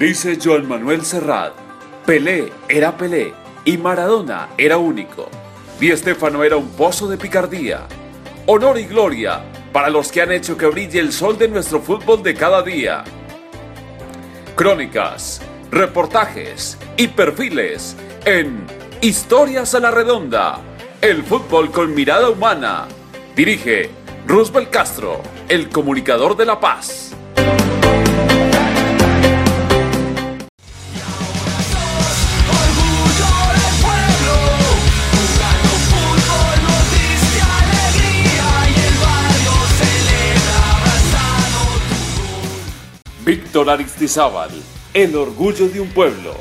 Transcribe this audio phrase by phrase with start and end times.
[0.00, 1.52] Dice Joan Manuel Serrat,
[2.06, 3.34] Pelé era Pelé
[3.66, 5.28] y Maradona era único.
[5.78, 7.82] Di Estefano era un pozo de picardía.
[8.46, 9.42] Honor y gloria
[9.74, 13.04] para los que han hecho que brille el sol de nuestro fútbol de cada día.
[14.56, 17.94] Crónicas, reportajes y perfiles
[18.24, 18.64] en
[19.02, 20.60] Historias a la Redonda.
[21.02, 22.88] El fútbol con mirada humana.
[23.36, 23.90] Dirige
[24.26, 27.09] Roosevelt Castro, el comunicador de la paz.
[43.50, 44.50] Víctor Aristizábal,
[44.94, 46.36] el orgullo de un pueblo.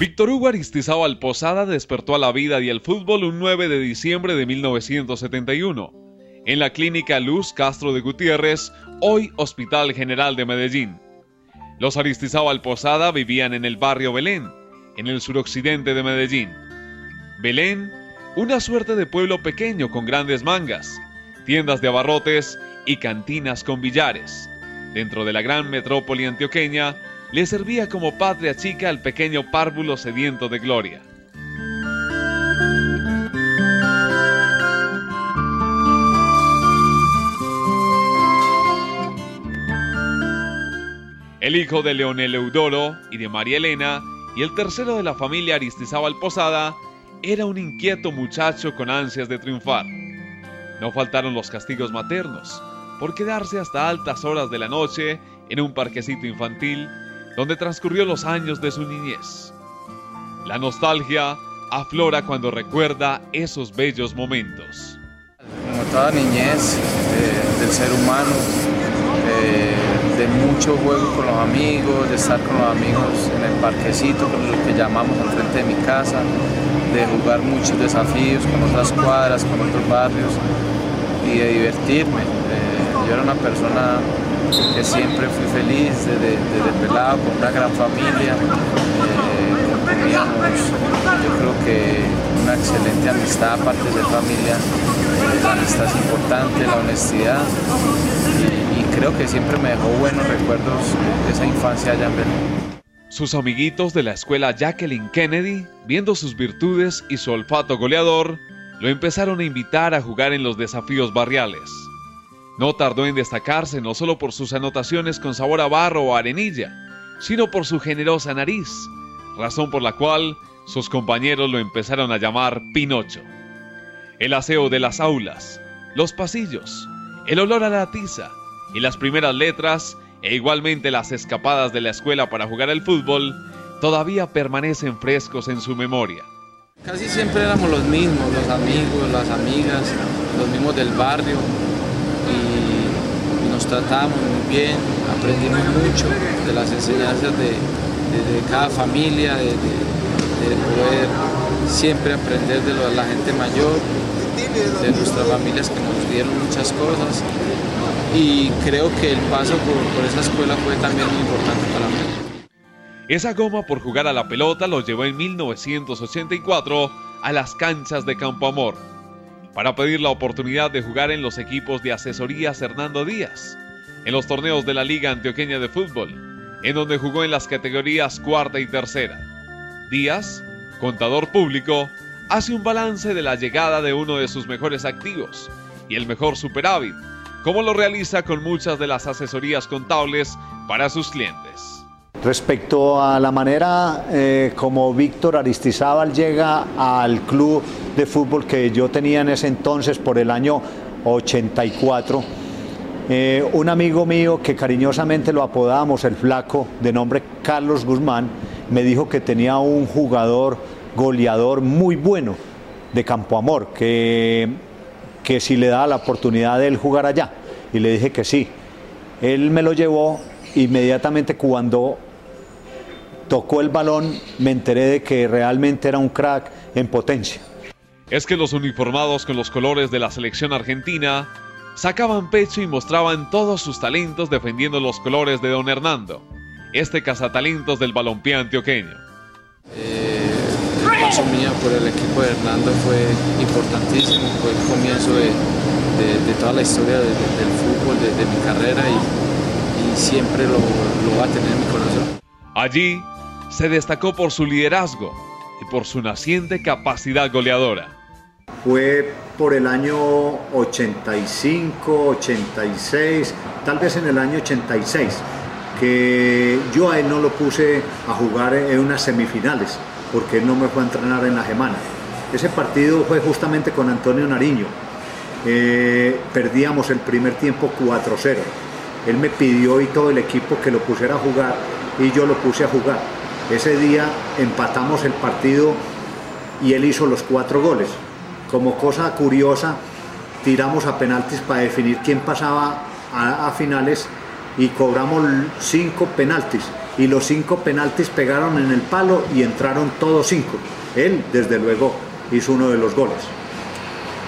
[0.00, 4.34] Víctor Hugo Aristizábal Posada despertó a la vida y al fútbol un 9 de diciembre
[4.34, 5.92] de 1971
[6.46, 11.03] en la clínica Luz Castro de Gutiérrez, hoy Hospital General de Medellín.
[11.78, 14.48] Los Aristizábal Posada vivían en el barrio Belén,
[14.96, 16.50] en el suroccidente de Medellín.
[17.40, 17.90] Belén,
[18.36, 21.00] una suerte de pueblo pequeño con grandes mangas,
[21.46, 24.48] tiendas de abarrotes y cantinas con billares.
[24.92, 26.94] Dentro de la gran metrópoli antioqueña,
[27.32, 31.02] le servía como patria chica al pequeño párvulo sediento de gloria.
[41.44, 44.02] El hijo de Leonel Eudoro y de María Elena,
[44.34, 46.74] y el tercero de la familia Aristizábal Posada,
[47.22, 49.84] era un inquieto muchacho con ansias de triunfar.
[50.80, 52.62] No faltaron los castigos maternos,
[52.98, 55.20] por quedarse hasta altas horas de la noche
[55.50, 56.88] en un parquecito infantil
[57.36, 59.52] donde transcurrió los años de su niñez.
[60.46, 61.36] La nostalgia
[61.70, 64.98] aflora cuando recuerda esos bellos momentos.
[65.70, 68.32] Como toda niñez eh, del ser humano,
[69.26, 69.83] eh,
[70.18, 74.46] de mucho juego con los amigos, de estar con los amigos en el parquecito, con
[74.46, 76.18] lo que llamamos al frente de mi casa,
[76.94, 80.32] de jugar muchos desafíos con otras cuadras, con otros barrios
[81.26, 82.22] y de divertirme.
[82.22, 83.98] Eh, yo era una persona
[84.74, 86.38] que siempre fui feliz desde,
[86.86, 88.34] pelado, con una gran familia.
[88.38, 89.54] Eh,
[89.98, 90.70] teníamos,
[91.24, 92.04] yo creo que
[92.44, 94.54] una excelente amistad, aparte de familia,
[95.42, 97.42] la amistad es importante, la honestidad
[98.96, 100.82] creo que siempre me dejó buenos recuerdos
[101.26, 102.80] de esa infancia allá en Belén.
[103.08, 108.38] Sus amiguitos de la escuela Jacqueline Kennedy, viendo sus virtudes y su olfato goleador,
[108.80, 111.70] lo empezaron a invitar a jugar en los desafíos barriales.
[112.58, 116.72] No tardó en destacarse no solo por sus anotaciones con sabor a barro o arenilla,
[117.20, 118.68] sino por su generosa nariz,
[119.36, 123.20] razón por la cual sus compañeros lo empezaron a llamar Pinocho.
[124.18, 125.60] El aseo de las aulas,
[125.94, 126.88] los pasillos,
[127.26, 128.30] el olor a la tiza,
[128.74, 133.32] y las primeras letras, e igualmente las escapadas de la escuela para jugar al fútbol,
[133.80, 136.24] todavía permanecen frescos en su memoria.
[136.84, 139.92] Casi siempre éramos los mismos, los amigos, las amigas,
[140.36, 141.36] los mismos del barrio
[142.28, 144.76] y nos tratábamos muy bien,
[145.16, 146.06] aprendimos mucho
[146.46, 147.54] de las enseñanzas de,
[148.50, 149.52] cada familia, de,
[150.76, 151.08] poder
[151.68, 153.78] siempre aprender de la gente mayor,
[154.82, 157.22] de nuestras familias que nos dieron muchas cosas
[158.14, 161.94] y creo que el paso por, esa escuela fue también muy importante para mí.
[163.08, 166.92] Esa goma por jugar a la pelota lo llevó en 1984
[167.22, 168.76] a las canchas de Campo Amor
[169.52, 173.56] para pedir la oportunidad de jugar en los equipos de asesorías Hernando Díaz,
[174.04, 176.10] en los torneos de la Liga Antioqueña de Fútbol,
[176.62, 179.18] en donde jugó en las categorías cuarta y tercera.
[179.90, 180.42] Díaz,
[180.80, 181.88] contador público,
[182.28, 185.50] hace un balance de la llegada de uno de sus mejores activos
[185.88, 186.94] y el mejor superávit,
[187.44, 191.84] como lo realiza con muchas de las asesorías contables para sus clientes.
[192.24, 197.62] Respecto a la manera eh, como Víctor Aristizábal llega al club
[197.94, 200.62] de fútbol que yo tenía en ese entonces por el año
[201.04, 202.24] 84,
[203.10, 208.30] eh, un amigo mío que cariñosamente lo apodábamos el flaco, de nombre Carlos Guzmán,
[208.70, 210.56] me dijo que tenía un jugador
[210.96, 212.36] goleador muy bueno
[212.94, 214.48] de Campo Amor, que
[215.24, 217.32] que si le daba la oportunidad de él jugar allá.
[217.72, 218.46] Y le dije que sí.
[219.20, 220.20] Él me lo llevó
[220.54, 221.98] inmediatamente cuando
[223.28, 227.40] tocó el balón me enteré de que realmente era un crack en potencia.
[228.10, 231.28] Es que los uniformados con los colores de la selección argentina
[231.74, 236.22] sacaban pecho y mostraban todos sus talentos defendiendo los colores de don Hernando,
[236.72, 238.94] este cazatalentos del balompié antioqueño.
[239.74, 240.13] Eh,
[241.14, 243.06] paso mío por el equipo de Hernando fue
[243.40, 250.42] importantísimo, fue el comienzo de, toda la historia del fútbol, de, mi carrera y, siempre
[250.42, 252.20] lo, lo va a tener en mi corazón.
[252.56, 253.00] Allí
[253.48, 255.14] se destacó por su liderazgo
[255.62, 257.90] y por su naciente capacidad goleadora.
[258.64, 259.96] Fue por el año
[260.52, 263.34] 85, 86,
[263.64, 265.16] tal vez en el año 86,
[265.78, 269.78] que yo a él no lo puse a jugar en unas semifinales,
[270.14, 271.74] porque no me fue a entrenar en la semana.
[272.32, 274.66] Ese partido fue justamente con Antonio Nariño.
[275.44, 278.36] Eh, perdíamos el primer tiempo 4-0.
[279.08, 281.56] Él me pidió y todo el equipo que lo pusiera a jugar
[281.98, 282.98] y yo lo puse a jugar.
[283.50, 284.06] Ese día
[284.38, 285.72] empatamos el partido
[286.62, 287.88] y él hizo los cuatro goles.
[288.50, 289.74] Como cosa curiosa,
[290.44, 292.82] tiramos a penaltis para definir quién pasaba
[293.12, 294.06] a, finales
[294.56, 295.24] y cobramos
[295.60, 296.62] cinco penaltis.
[296.96, 300.58] Y los cinco penaltis pegaron en el palo y entraron todos cinco.
[300.94, 301.94] Él, desde luego,
[302.30, 303.18] hizo uno de los goles.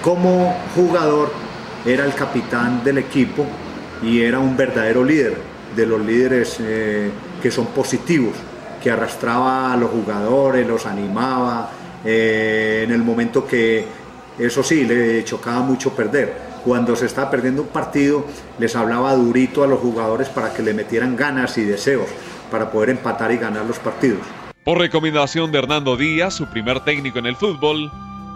[0.03, 1.31] Como jugador,
[1.85, 3.45] era el capitán del equipo
[4.03, 5.37] y era un verdadero líder,
[5.75, 7.09] de los líderes eh,
[7.41, 8.33] que son positivos
[8.81, 11.71] que arrastraba a los jugadores, los animaba,
[12.05, 13.85] eh, en el momento que,
[14.37, 16.47] eso sí, le chocaba mucho perder.
[16.63, 18.25] Cuando se estaba perdiendo un partido,
[18.59, 22.07] les hablaba durito a los jugadores para que le metieran ganas y deseos
[22.49, 24.21] para poder empatar y ganar los partidos.
[24.63, 27.91] Por recomendación de Hernando Díaz, su primer técnico en el fútbol,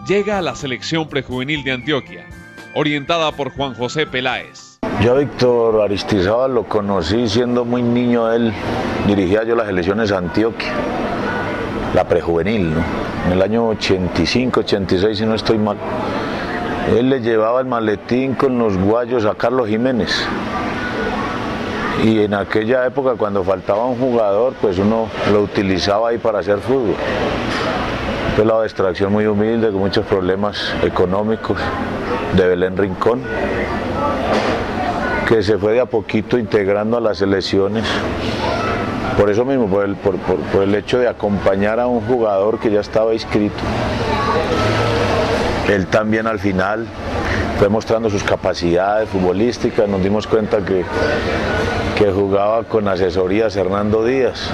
[0.08, 2.26] llega a la selección prejuvenil de Antioquia,
[2.74, 4.80] orientada por Juan José Peláez.
[5.02, 8.54] Yo a Víctor Aristizábal lo conocí siendo muy niño él,
[9.08, 10.72] dirigía yo las elecciones a Antioquia,
[11.94, 13.12] la prejuvenil, ¿no?
[13.26, 15.78] en el año 85, 86 si no estoy mal.
[16.96, 20.26] Él le llevaba el maletín con los guayos a Carlos Jiménez.
[22.04, 26.60] Y en aquella época cuando faltaba un jugador, pues uno lo utilizaba ahí para hacer
[26.60, 26.96] fútbol.
[28.36, 31.58] Fue la extracción muy humilde, con muchos problemas económicos,
[32.36, 33.22] de Belén Rincón
[35.32, 37.86] que se fue de a poquito integrando a las elecciones.
[39.18, 40.18] Por eso mismo, por el, por,
[40.62, 43.64] el hecho de acompañar a un jugador que ya estaba inscrito.
[45.70, 46.86] Él también al final
[47.62, 50.84] fue mostrando sus capacidades futbolísticas, nos dimos cuenta que,
[51.96, 54.50] que jugaba con asesorías Hernando Díaz.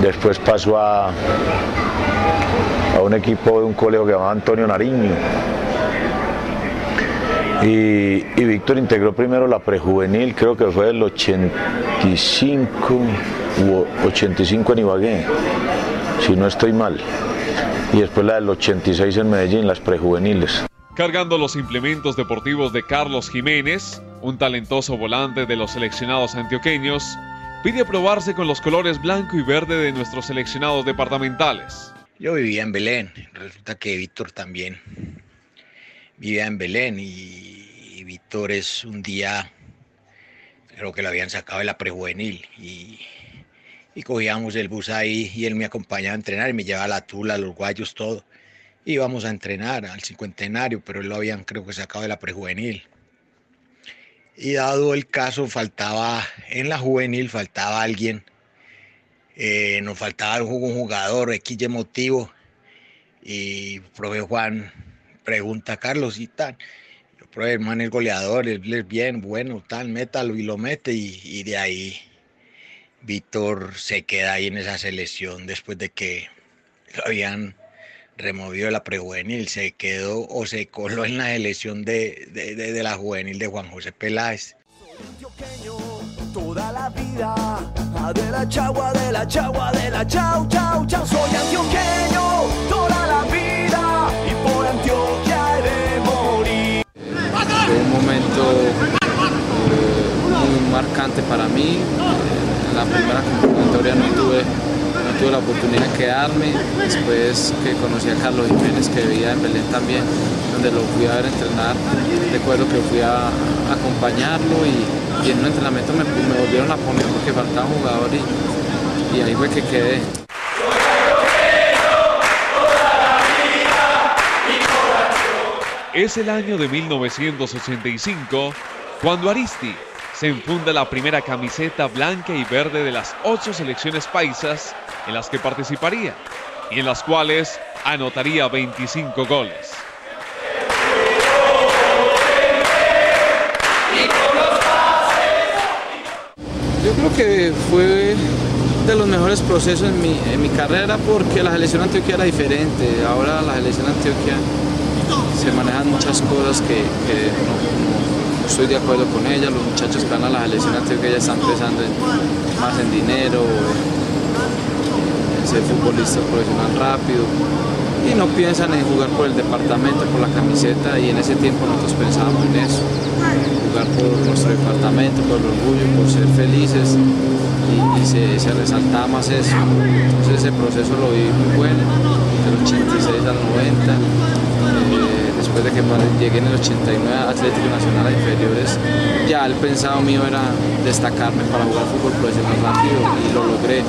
[0.00, 5.10] Después pasó a, a un equipo de un colegio que llamaba Antonio Nariño
[7.64, 12.94] y, Víctor integró primero la prejuvenil, creo que fue el 85
[13.66, 15.24] u 85 en Ibagué,
[16.24, 17.00] si no estoy mal.
[17.92, 20.64] Y después la del 86 en Medellín, las prejuveniles.
[20.94, 27.18] Cargando los implementos deportivos de Carlos Jiménez, un talentoso volante de los seleccionados antioqueños,
[27.64, 31.92] pide probarse con los colores blanco y verde de nuestros seleccionados departamentales.
[32.20, 34.80] Yo vivía en Belén, resulta que Víctor también
[36.16, 39.50] vivía en Belén y, Víctor es un día,
[40.76, 43.00] creo que lo habían sacado de la prejuvenil y,
[43.96, 47.00] y cogíamos el bus ahí y él me acompañaba a entrenar y me llevaba la
[47.00, 48.24] tula, los guayos, todo.
[48.84, 52.84] Íbamos a entrenar al cincuentenario, pero él lo habían creo que sacado de la prejuvenil.
[54.36, 58.24] Y dado el caso, faltaba en la juvenil, faltaba alguien,
[59.36, 62.30] eh, nos faltaba un jugador X motivo
[63.22, 64.72] y profe Juan
[65.24, 66.56] pregunta Carlos y tal.
[67.18, 71.42] Yo probé, hermano, el goleador, él es bien, bueno, tal, métalo y lo mete y,
[71.42, 71.98] de ahí
[73.02, 76.28] Víctor se queda ahí en esa selección después de que
[76.96, 77.56] lo habían
[78.16, 82.94] removido de la prejuvenil, se quedó o se coló en la selección de, de, la
[82.94, 84.56] juvenil de Juan José Peláez.
[86.32, 87.34] Toda la vida,
[88.14, 93.22] de la chagua, de la chagua, de la chau, chau, chau, soy antioqueño, toda la
[93.22, 96.86] vida, y por Antioquia he de morir.
[97.66, 98.42] Fue un momento
[99.70, 99.94] eh,
[100.30, 101.78] muy marcante para mí.
[102.70, 104.42] En la primera convocatoria no tuve,
[105.18, 106.52] tuve la oportunidad de quedarme.
[106.78, 110.04] Después que conocí a Carlos Jiménez, que vivía en Belén también,
[110.52, 111.76] donde lo fui a ver entrenar.
[112.32, 113.28] Recuerdo que fui a
[113.72, 119.34] acompañarlo y en un entrenamiento me, volvieron a poner porque faltaba jugador y, y ahí
[119.34, 120.00] fue que quedé.
[125.94, 128.52] Es el año de 1985
[129.00, 129.74] cuando Aristi
[130.14, 134.74] se enfunda la primera camiseta blanca y verde de las ocho selecciones paisas
[135.06, 136.14] en las que participaría
[136.70, 139.72] y en las cuales anotaría 25 goles.
[146.84, 148.14] Yo creo que fue
[148.86, 153.04] de los mejores procesos en mi, en mi carrera porque la selección Antioquia era diferente.
[153.08, 154.34] Ahora la selección Antioquia
[155.40, 159.50] se manejan muchas cosas que, no, estoy de acuerdo con ella.
[159.50, 161.82] Los muchachos que van a la selección Antioquia ya están pensando
[162.60, 163.42] más en dinero,
[165.40, 167.24] en ser futbolista profesional rápido
[168.10, 171.64] y no piensan en jugar por el departamento, por la camiseta y en ese tiempo
[171.66, 172.82] nosotros pensábamos en eso,
[173.70, 179.56] jugar por nuestro departamento, por el orgullo, por ser felices y, se, resaltaba más eso.
[179.56, 181.80] Entonces ese proceso lo vi muy bueno,
[182.44, 183.92] del 86 al 90.
[184.94, 185.23] Eh,
[185.54, 188.78] después de que llegué en el 89 a Atlético Nacional a inferiores,
[189.28, 190.42] ya el pensado mío era
[190.84, 192.94] destacarme para jugar fútbol profesional rápido
[193.28, 193.82] y lo logré.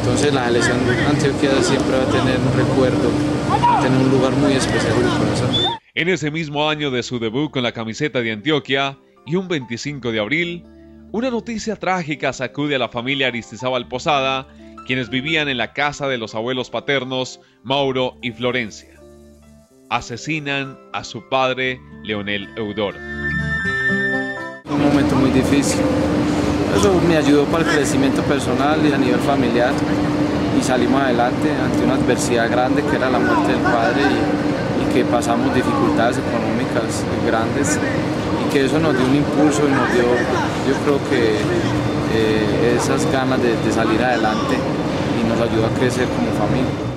[0.00, 3.10] Entonces la selección Antioquia siempre va a tener un recuerdo,
[3.50, 5.78] va a tener un lugar muy especial en mi corazón.
[5.94, 10.12] En ese mismo año de su debut con la camiseta de Antioquia y un 25
[10.12, 10.64] de abril,
[11.12, 14.46] una noticia trágica sacude a la familia Aristizábal Posada,
[14.86, 18.97] quienes vivían en la casa de los abuelos paternos Mauro y Florencia.
[19.90, 22.98] Asesinan a su padre Leonel Eudoro.
[22.98, 25.80] Un momento muy difícil
[26.76, 29.72] eso me ayudó para el crecimiento personal y a nivel familiar
[30.58, 35.04] y salimos adelante ante una adversidad grande que era la muerte del padre y, que
[35.04, 40.04] pasamos dificultades económicas grandes y que eso nos dio un impulso y nos dio,
[40.66, 41.36] yo creo que
[42.14, 46.87] eh, esas ganas de salir adelante y nos ayudó a crecer como familia.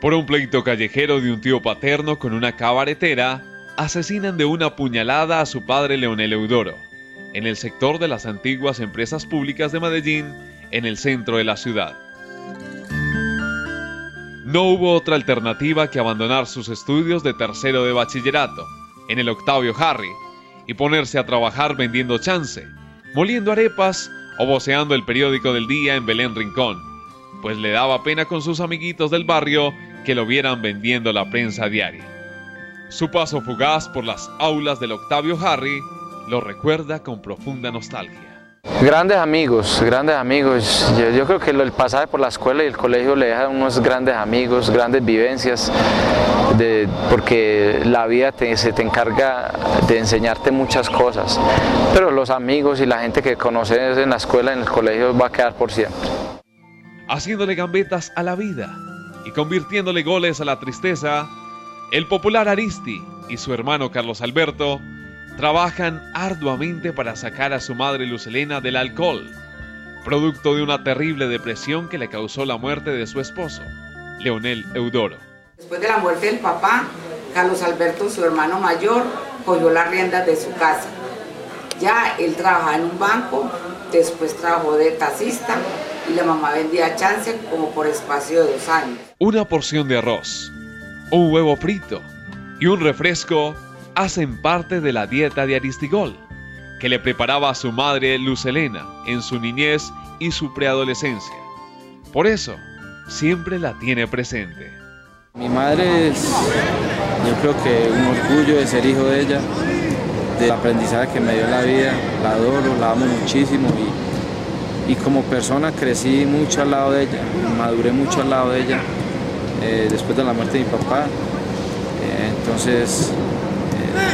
[0.00, 3.42] Por un pleito callejero de un tío paterno con una cabaretera,
[3.76, 6.88] asesinan de una puñalada a su padre Leonel Eudoro
[7.34, 10.34] en el sector de las antiguas empresas públicas de Medellín,
[10.70, 11.96] en el centro de la ciudad.
[14.44, 18.66] No hubo otra alternativa que abandonar sus estudios de tercero de bachillerato,
[19.08, 20.10] en el Octavio Harry,
[20.66, 22.66] y ponerse a trabajar vendiendo chance,
[23.14, 26.78] moliendo arepas o voceando el periódico del día en Belén Rincón,
[27.42, 29.72] pues le daba pena con sus amiguitos del barrio
[30.04, 32.04] que lo vieran vendiendo la prensa diaria.
[32.88, 35.80] Su paso fugaz por las aulas del Octavio Harry
[36.28, 38.28] lo recuerda con profunda nostalgia.
[38.82, 40.92] Grandes amigos, grandes amigos.
[41.16, 44.14] Yo, creo que el pasaje por la escuela y el colegio le deja unos grandes
[44.14, 45.72] amigos, grandes vivencias,
[47.10, 49.50] porque la vida se te encarga
[49.88, 51.40] de enseñarte muchas cosas.
[51.92, 55.26] Pero los amigos y la gente que conoces en la escuela, en el colegio, va
[55.26, 56.27] a quedar por siempre.
[57.08, 58.76] Haciéndole gambetas a la vida
[59.24, 61.26] y convirtiéndole goles a la tristeza,
[61.90, 64.78] el popular Aristi y su hermano Carlos Alberto
[65.38, 69.26] trabajan arduamente para sacar a su madre Lucelena del alcohol,
[70.04, 73.62] producto de una terrible depresión que le causó la muerte de su esposo,
[74.18, 75.16] Leonel Eudoro.
[75.56, 76.84] Después de la muerte del papá,
[77.32, 79.02] Carlos Alberto, su hermano mayor,
[79.46, 80.88] cogió las riendas de su casa.
[81.80, 83.50] Ya él trabajaba en un banco,
[83.92, 85.56] después trabajó de taxista
[86.10, 88.98] y la mamá vendía chance como por espacio de dos años.
[89.18, 90.50] Una porción de arroz,
[91.10, 92.00] un huevo frito
[92.60, 93.54] y un refresco
[93.94, 96.16] hacen parte de la dieta de Aristigol,
[96.80, 101.34] que le preparaba a su madre Lucelena en su niñez y su preadolescencia.
[102.12, 102.56] Por eso,
[103.08, 104.72] siempre la tiene presente.
[105.34, 106.22] Mi madre es,
[107.26, 109.40] yo creo que un orgullo de ser hijo de ella,
[110.40, 114.07] del aprendizaje que me dio la vida, la adoro, la amo muchísimo y,
[114.96, 117.22] como persona crecí mucho al lado de ella,
[117.56, 118.80] maduré mucho al lado de ella
[119.62, 121.06] eh, después de la muerte de mi papá.
[122.02, 123.12] Eh, entonces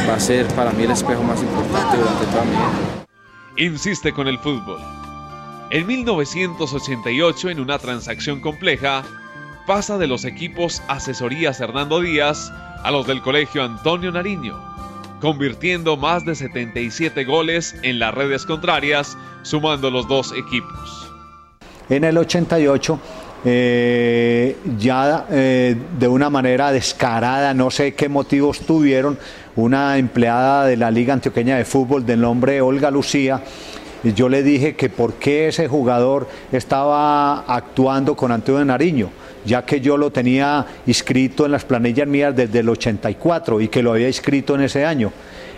[0.09, 3.05] va a ser para mí el espejo más importante durante toda mi vida.
[3.57, 4.79] Insiste con el fútbol.
[5.71, 9.03] En 1988, en una transacción compleja,
[9.65, 12.51] pasa de los equipos Asesorías Hernando Díaz
[12.83, 14.61] a los del Colegio Antonio Nariño,
[15.21, 21.11] convirtiendo más de 77 goles en las redes contrarias, sumando los dos equipos.
[21.89, 22.99] En el 88
[23.47, 29.19] eh, ya eh, de una manera descarada, no sé qué motivos tuvieron,
[29.55, 33.43] una empleada de la Liga Antioqueña de Fútbol del nombre Olga Lucía,
[34.03, 39.11] yo le dije que por qué ese jugador estaba actuando con Antonio Nariño,
[39.45, 43.83] ya que yo lo tenía inscrito en las planillas mías desde el 84 y que
[43.83, 45.11] lo había inscrito en ese año.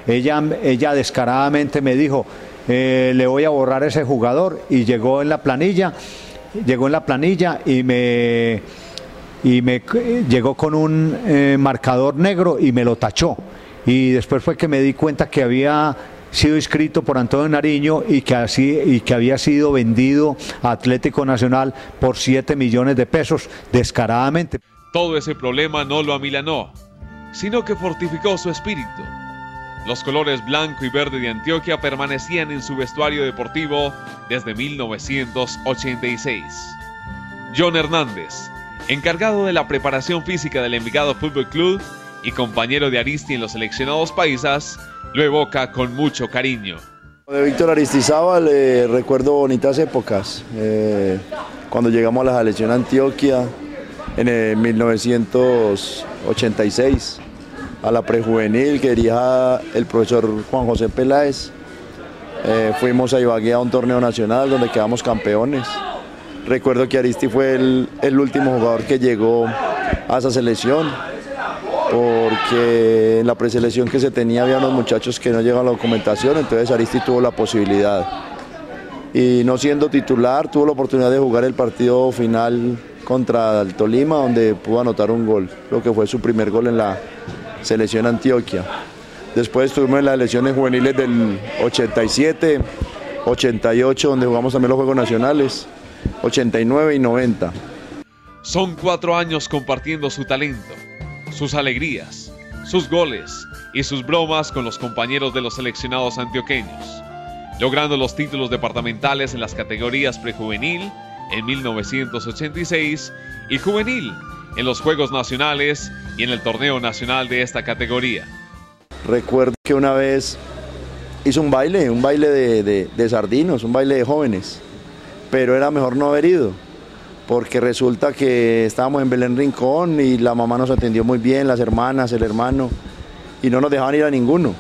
[0.06, 2.26] Ella, ella descaradamente me dijo,
[2.68, 5.94] eh, le voy a borrar ese jugador y llegó en la planilla
[6.66, 8.62] llegó en la planilla y me,
[9.44, 9.82] y me
[10.30, 13.38] llegó con un eh, marcador negro y me lo tachó.
[13.86, 15.96] Y después fue que me di cuenta que había
[16.38, 21.26] sido inscrito por Antonio Nariño y que, así, y que había sido vendido a Atlético
[21.26, 24.60] Nacional por 7 millones de pesos descaradamente.
[24.94, 26.72] Todo ese problema no lo amilanó,
[27.34, 29.04] sino que fortificó su espíritu.
[29.88, 33.94] los colores blanco y verde de Antioquia permanecían en su vestuario deportivo
[34.30, 36.44] desde 1986.
[37.58, 38.52] John Hernández,
[38.90, 41.82] encargado de la preparación física del Envigado Fútbol Club
[42.28, 44.78] y compañero de Aristi en los seleccionados paisas,
[45.14, 46.76] lo evoca con mucho cariño.
[47.26, 50.44] De Víctor Aristizábal eh, recuerdo bonitas épocas.
[50.58, 51.18] Eh,
[51.70, 53.46] cuando llegamos a la selección Antioquia
[54.18, 57.22] en 1986,
[57.82, 61.52] a la prejuvenil que dirija el profesor Juan José Peláez.
[62.44, 65.66] Eh, fuimos a Ibagué a un torneo nacional donde quedamos campeones.
[66.46, 70.92] Recuerdo que Aristi fue el último jugador que llegó a esa selección
[71.92, 75.76] porque en la preselección que se tenía había unos muchachos que no llegaban a la
[75.76, 78.06] documentación, entonces Aristi tuvo la posibilidad.
[79.14, 84.18] Y no siendo titular, tuvo la oportunidad de jugar el partido final contra el Tolima,
[84.18, 86.98] donde pudo anotar un gol, lo que fue su primer gol en la
[87.62, 88.64] selección Antioquia.
[89.34, 92.60] Después estuvimos en las elecciones juveniles del 87,
[93.26, 95.68] 88, donde jugamos también los Juegos Nacionales,
[96.24, 97.54] 89 y 90.
[98.42, 100.87] Son cuatro años compartiendo su talento
[101.38, 102.32] sus alegrías,
[102.66, 107.04] sus goles y sus bromas con los compañeros de los seleccionados antioqueños,
[107.60, 110.92] logrando los títulos departamentales en las categorías prejuvenil
[111.32, 113.14] en 1986
[113.52, 114.12] y juvenil
[114.58, 118.26] en los Juegos Nacionales y en el torneo nacional de esta categoría.
[119.06, 120.40] Recuerdo que una vez
[121.24, 124.60] hizo un baile, un baile de, de sardinos, un baile de jóvenes,
[125.30, 126.67] pero era mejor no haber ido
[127.28, 131.60] porque resulta que estábamos en Belén Rincón y la mamá nos atendió muy bien, las
[131.60, 132.70] hermanas, el hermano,
[133.44, 134.56] y no nos dejaban ir a ninguno.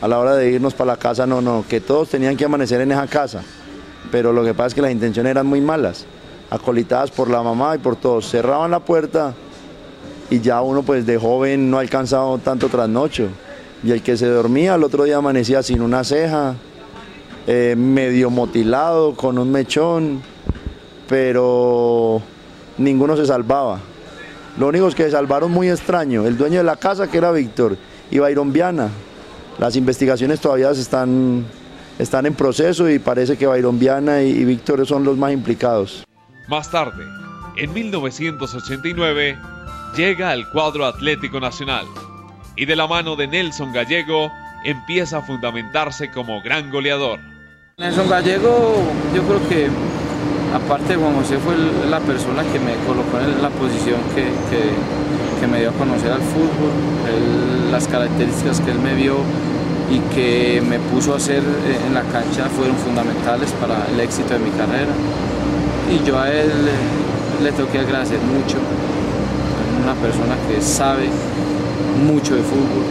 [0.00, 2.80] A la hora de irnos para la casa, no, no, que todos tenían que amanecer
[2.80, 3.42] en esa casa,
[4.12, 6.06] pero lo que pasa es que las intenciones eran muy malas,
[6.50, 8.30] acolitadas por la mamá y por todos.
[8.30, 9.34] Cerraban la puerta
[10.30, 13.26] y ya uno pues de joven no ha alcanzado tanto trasnocho.
[13.82, 16.54] Y el que se dormía al otro día amanecía sin una ceja,
[17.48, 20.22] eh, medio motilado, con un mechón
[21.08, 22.22] pero
[22.76, 23.80] ninguno se salvaba.
[24.58, 27.76] Lo único que se salvaron muy extraño, el dueño de la casa que era Víctor
[28.10, 28.90] y Byron Viana.
[29.58, 31.44] Las investigaciones todavía están,
[31.98, 36.04] están en proceso y parece que Byron Viana y, y Víctor son los más implicados.
[36.48, 37.04] Más tarde,
[37.56, 39.38] en 1989,
[39.96, 41.86] llega al cuadro Atlético Nacional
[42.56, 44.30] y de la mano de Nelson Gallego
[44.64, 47.20] empieza a fundamentarse como gran goleador.
[47.78, 48.74] Nelson Gallego
[49.14, 49.68] yo creo que
[50.54, 51.54] aparte Juan José fue
[51.88, 54.28] la persona que me colocó en la posición que,
[55.46, 59.16] me dio a conocer al fútbol, las características que él me vio
[59.90, 64.34] y que me puso a hacer eh, en la cancha fueron fundamentales para el éxito
[64.34, 64.92] de mi carrera.
[65.90, 66.50] Y yo a él
[67.42, 68.58] le, tengo que agradecer mucho,
[69.82, 71.08] una persona que sabe
[72.06, 72.84] mucho de fútbol,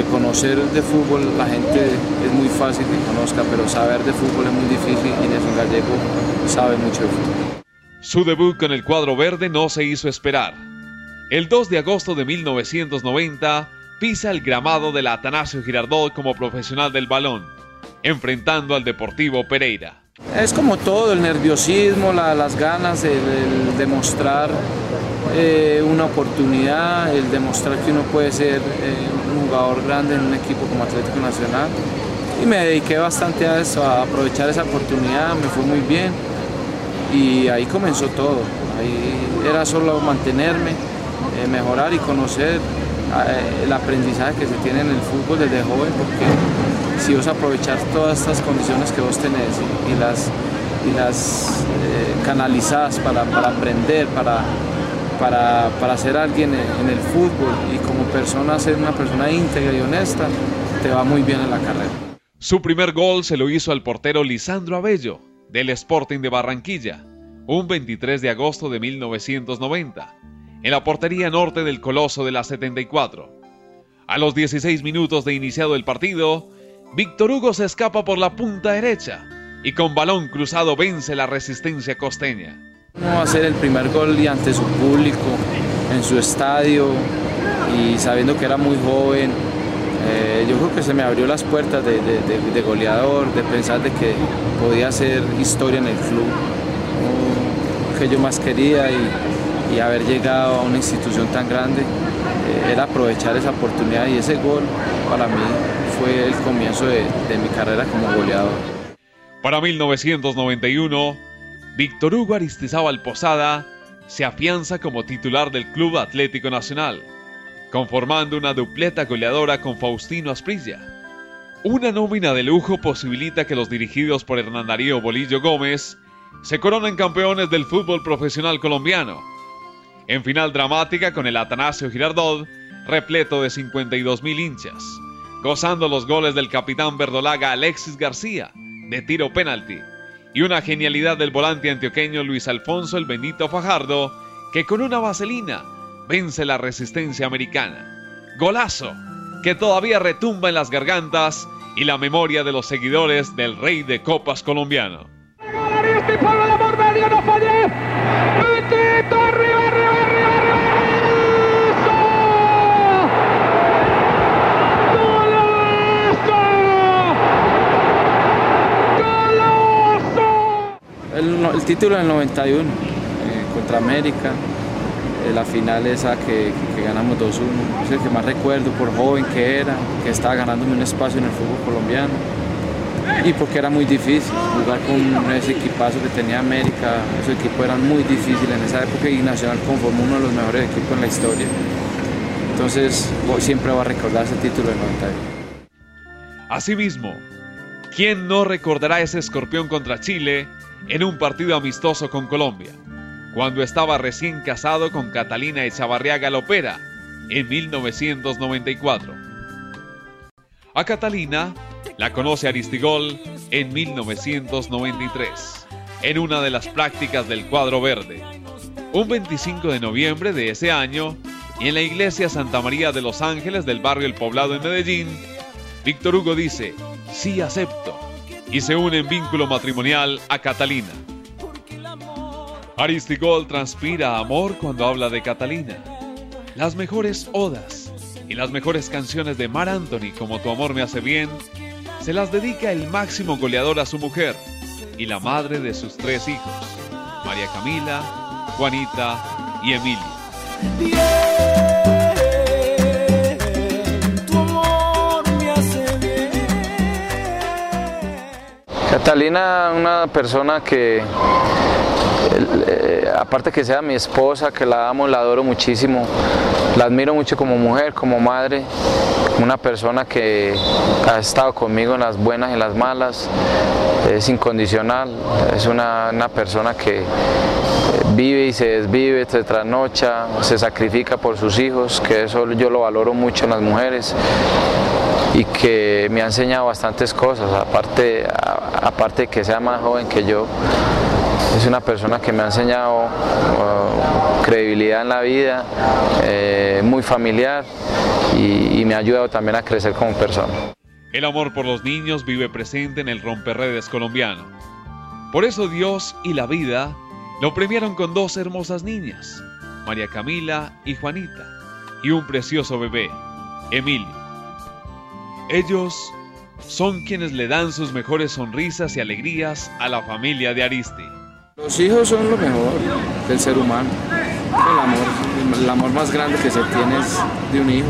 [0.00, 4.46] porque conocer de fútbol la gente es muy fácil que conozca, pero saber de fútbol
[4.46, 5.86] es muy difícil y Nelson Gallego
[6.46, 7.62] sabe mucho de fútbol.
[8.00, 10.54] Su debut con el cuadro verde no se hizo esperar.
[11.30, 13.68] El 2 de agosto de 1990
[14.00, 17.46] pisa el gramado del Atanasio Girardot como profesional del balón,
[18.02, 20.02] enfrentando al Deportivo Pereira.
[20.36, 23.12] Es como todo, el nerviosismo, las ganas, de
[23.78, 24.50] demostrar
[25.34, 28.60] eh, una oportunidad, el demostrar que uno puede ser eh,
[29.32, 31.68] un jugador grande en un equipo como Atlético Nacional.
[32.42, 36.10] Y me dediqué bastante a eso, a aprovechar esa oportunidad, me fue muy bien
[37.14, 38.40] y ahí comenzó todo.
[38.78, 42.58] Ahí era solo mantenerme, eh, mejorar y conocer
[43.64, 48.20] el aprendizaje que se tiene en el fútbol desde joven, porque si vos aprovechar todas
[48.20, 49.58] estas condiciones que vos tenés
[49.90, 50.28] y, las,
[50.88, 51.64] y las
[52.24, 54.44] canalizás para, para aprender, para
[55.20, 60.26] para, ser alguien en el fútbol y como persona ser una persona íntegra y honesta,
[60.82, 61.90] te va muy bien en la carrera.
[62.38, 67.04] Su primer gol se lo hizo al portero Lisandro Abello, del Sporting de Barranquilla,
[67.46, 70.16] un 23 de agosto de 1990,
[70.62, 73.30] en la portería norte del Coloso de la 74.
[74.06, 76.48] A los 16 minutos de iniciado el partido,
[76.96, 79.28] Víctor Hugo se escapa por la punta derecha
[79.62, 82.69] y con balón cruzado vence la resistencia costeña.
[82.98, 85.18] No va a ser el primer gol y ante su público,
[85.94, 86.88] en su estadio
[87.76, 89.30] y sabiendo que era muy joven,
[90.08, 94.14] eh, yo creo que se me abrió las puertas de, goleador, de pensar de que
[94.60, 96.26] podía hacer historia en el club,
[97.98, 103.36] que yo más quería y, haber llegado a una institución tan grande eh, era aprovechar
[103.36, 104.62] esa oportunidad y ese gol
[105.08, 105.40] para mí
[105.98, 107.04] fue el comienzo de
[107.40, 108.50] mi carrera como goleador.
[109.42, 111.16] Para 1991,
[111.80, 113.66] Víctor Hugo Aristizábal Posada
[114.06, 117.02] se afianza como titular del Club Atlético Nacional,
[117.72, 120.78] conformando una dupleta goleadora con Faustino Asprilla,
[121.64, 125.96] Una nómina de lujo posibilita que los dirigidos por Hernán Darío Bolillo Gómez
[126.42, 129.18] se coronen campeones del fútbol profesional colombiano.
[130.06, 132.46] En final dramática con el Atanasio Girardot,
[132.88, 134.84] repleto de 52 mil hinchas,
[135.42, 138.50] gozando los goles del capitán verdolaga Alexis García,
[138.90, 139.78] de tiro penalti,
[140.34, 144.12] y una genialidad del volante antioqueño Luis Alfonso el Bendito Fajardo,
[144.52, 145.62] que con una vaselina
[146.08, 147.86] vence la resistencia americana.
[148.38, 148.92] Golazo,
[149.42, 154.02] que todavía retumba en las gargantas y la memoria de los seguidores del Rey de
[154.02, 155.08] Copas colombiano.
[171.52, 172.64] El, título del 91 eh,
[173.52, 174.30] contra América,
[175.26, 176.52] eh, la final esa que,
[176.84, 180.82] ganamos 2-1, es el que más recuerdo por joven que era, que estaba ganándome un
[180.82, 182.12] espacio en el fútbol colombiano
[183.24, 184.32] y porque era muy difícil
[184.62, 189.10] jugar con ese equipazo que tenía América, esos equipos eran muy difíciles en esa época
[189.10, 191.46] y Nacional conformó uno de los mejores equipos en la historia.
[192.52, 195.12] Entonces siempre va a recordar ese título del 91.
[196.48, 197.14] Asimismo,
[197.94, 200.46] ¿quién no recordará ese escorpión contra Chile
[200.88, 202.72] en un partido amistoso con Colombia,
[203.34, 206.78] cuando estaba recién casado con Catalina Echavarriaga Lopera
[207.28, 209.14] en 1994?
[210.74, 211.54] A Catalina
[211.96, 215.66] la conoce Aristigol en 1993,
[216.02, 218.22] en una de las prácticas del cuadro verde.
[218.92, 221.16] Un 25 de noviembre de ese año,
[221.60, 225.08] en la iglesia Santa María de los Ángeles del barrio El Poblado en Medellín,
[225.84, 226.74] Víctor Hugo dice,
[227.12, 227.98] sí acepto,
[228.52, 230.88] y se une en vínculo matrimonial a Catalina.
[232.76, 235.76] Aristigol transpira amor cuando habla de Catalina.
[236.56, 237.92] Las mejores odas
[238.28, 241.28] y las mejores canciones de Mar Anthony como Tu amor me hace bien
[242.00, 244.34] se las dedica el máximo goleador a su mujer
[244.96, 246.52] y la madre de sus tres hijos,
[247.24, 248.02] María Camila,
[248.56, 251.69] Juanita y Emilia.
[258.90, 261.00] Catalina, una persona que,
[262.66, 266.04] eh, aparte que sea mi esposa, que la amo, la adoro muchísimo,
[266.76, 268.64] la admiro mucho como mujer, como madre,
[269.40, 270.56] una persona que
[271.08, 273.28] ha estado conmigo en las buenas y en las malas,
[274.10, 275.08] es incondicional,
[275.54, 277.04] es una, persona que
[278.16, 282.80] vive y se desvive, se trasnocha, se sacrifica por sus hijos, que eso yo lo
[282.80, 284.16] valoro mucho en las mujeres
[285.34, 290.24] y que me ha enseñado bastantes cosas, aparte, aparte de que sea más joven que
[290.24, 290.46] yo,
[291.56, 295.64] es una persona que me ha enseñado uh, credibilidad en la vida,
[296.24, 297.64] eh, muy familiar
[298.36, 300.52] y, me ha ayudado también a crecer como persona.
[301.12, 304.44] El amor por los niños vive presente en el romperredes colombiano.
[305.32, 306.96] Por eso Dios y la vida
[307.40, 309.42] lo premiaron con dos hermosas niñas,
[309.86, 311.46] María Camila y Juanita,
[312.02, 313.10] y un precioso bebé,
[313.70, 314.19] Emilio.
[315.52, 316.14] Ellos
[316.64, 321.02] son quienes le dan sus mejores sonrisas y alegrías a la familia de Aristi.
[321.56, 322.72] Los hijos son lo mejor
[323.26, 323.88] del ser humano.
[324.52, 327.18] El amor, el amor más grande que se tiene es
[327.52, 327.88] de un hijo.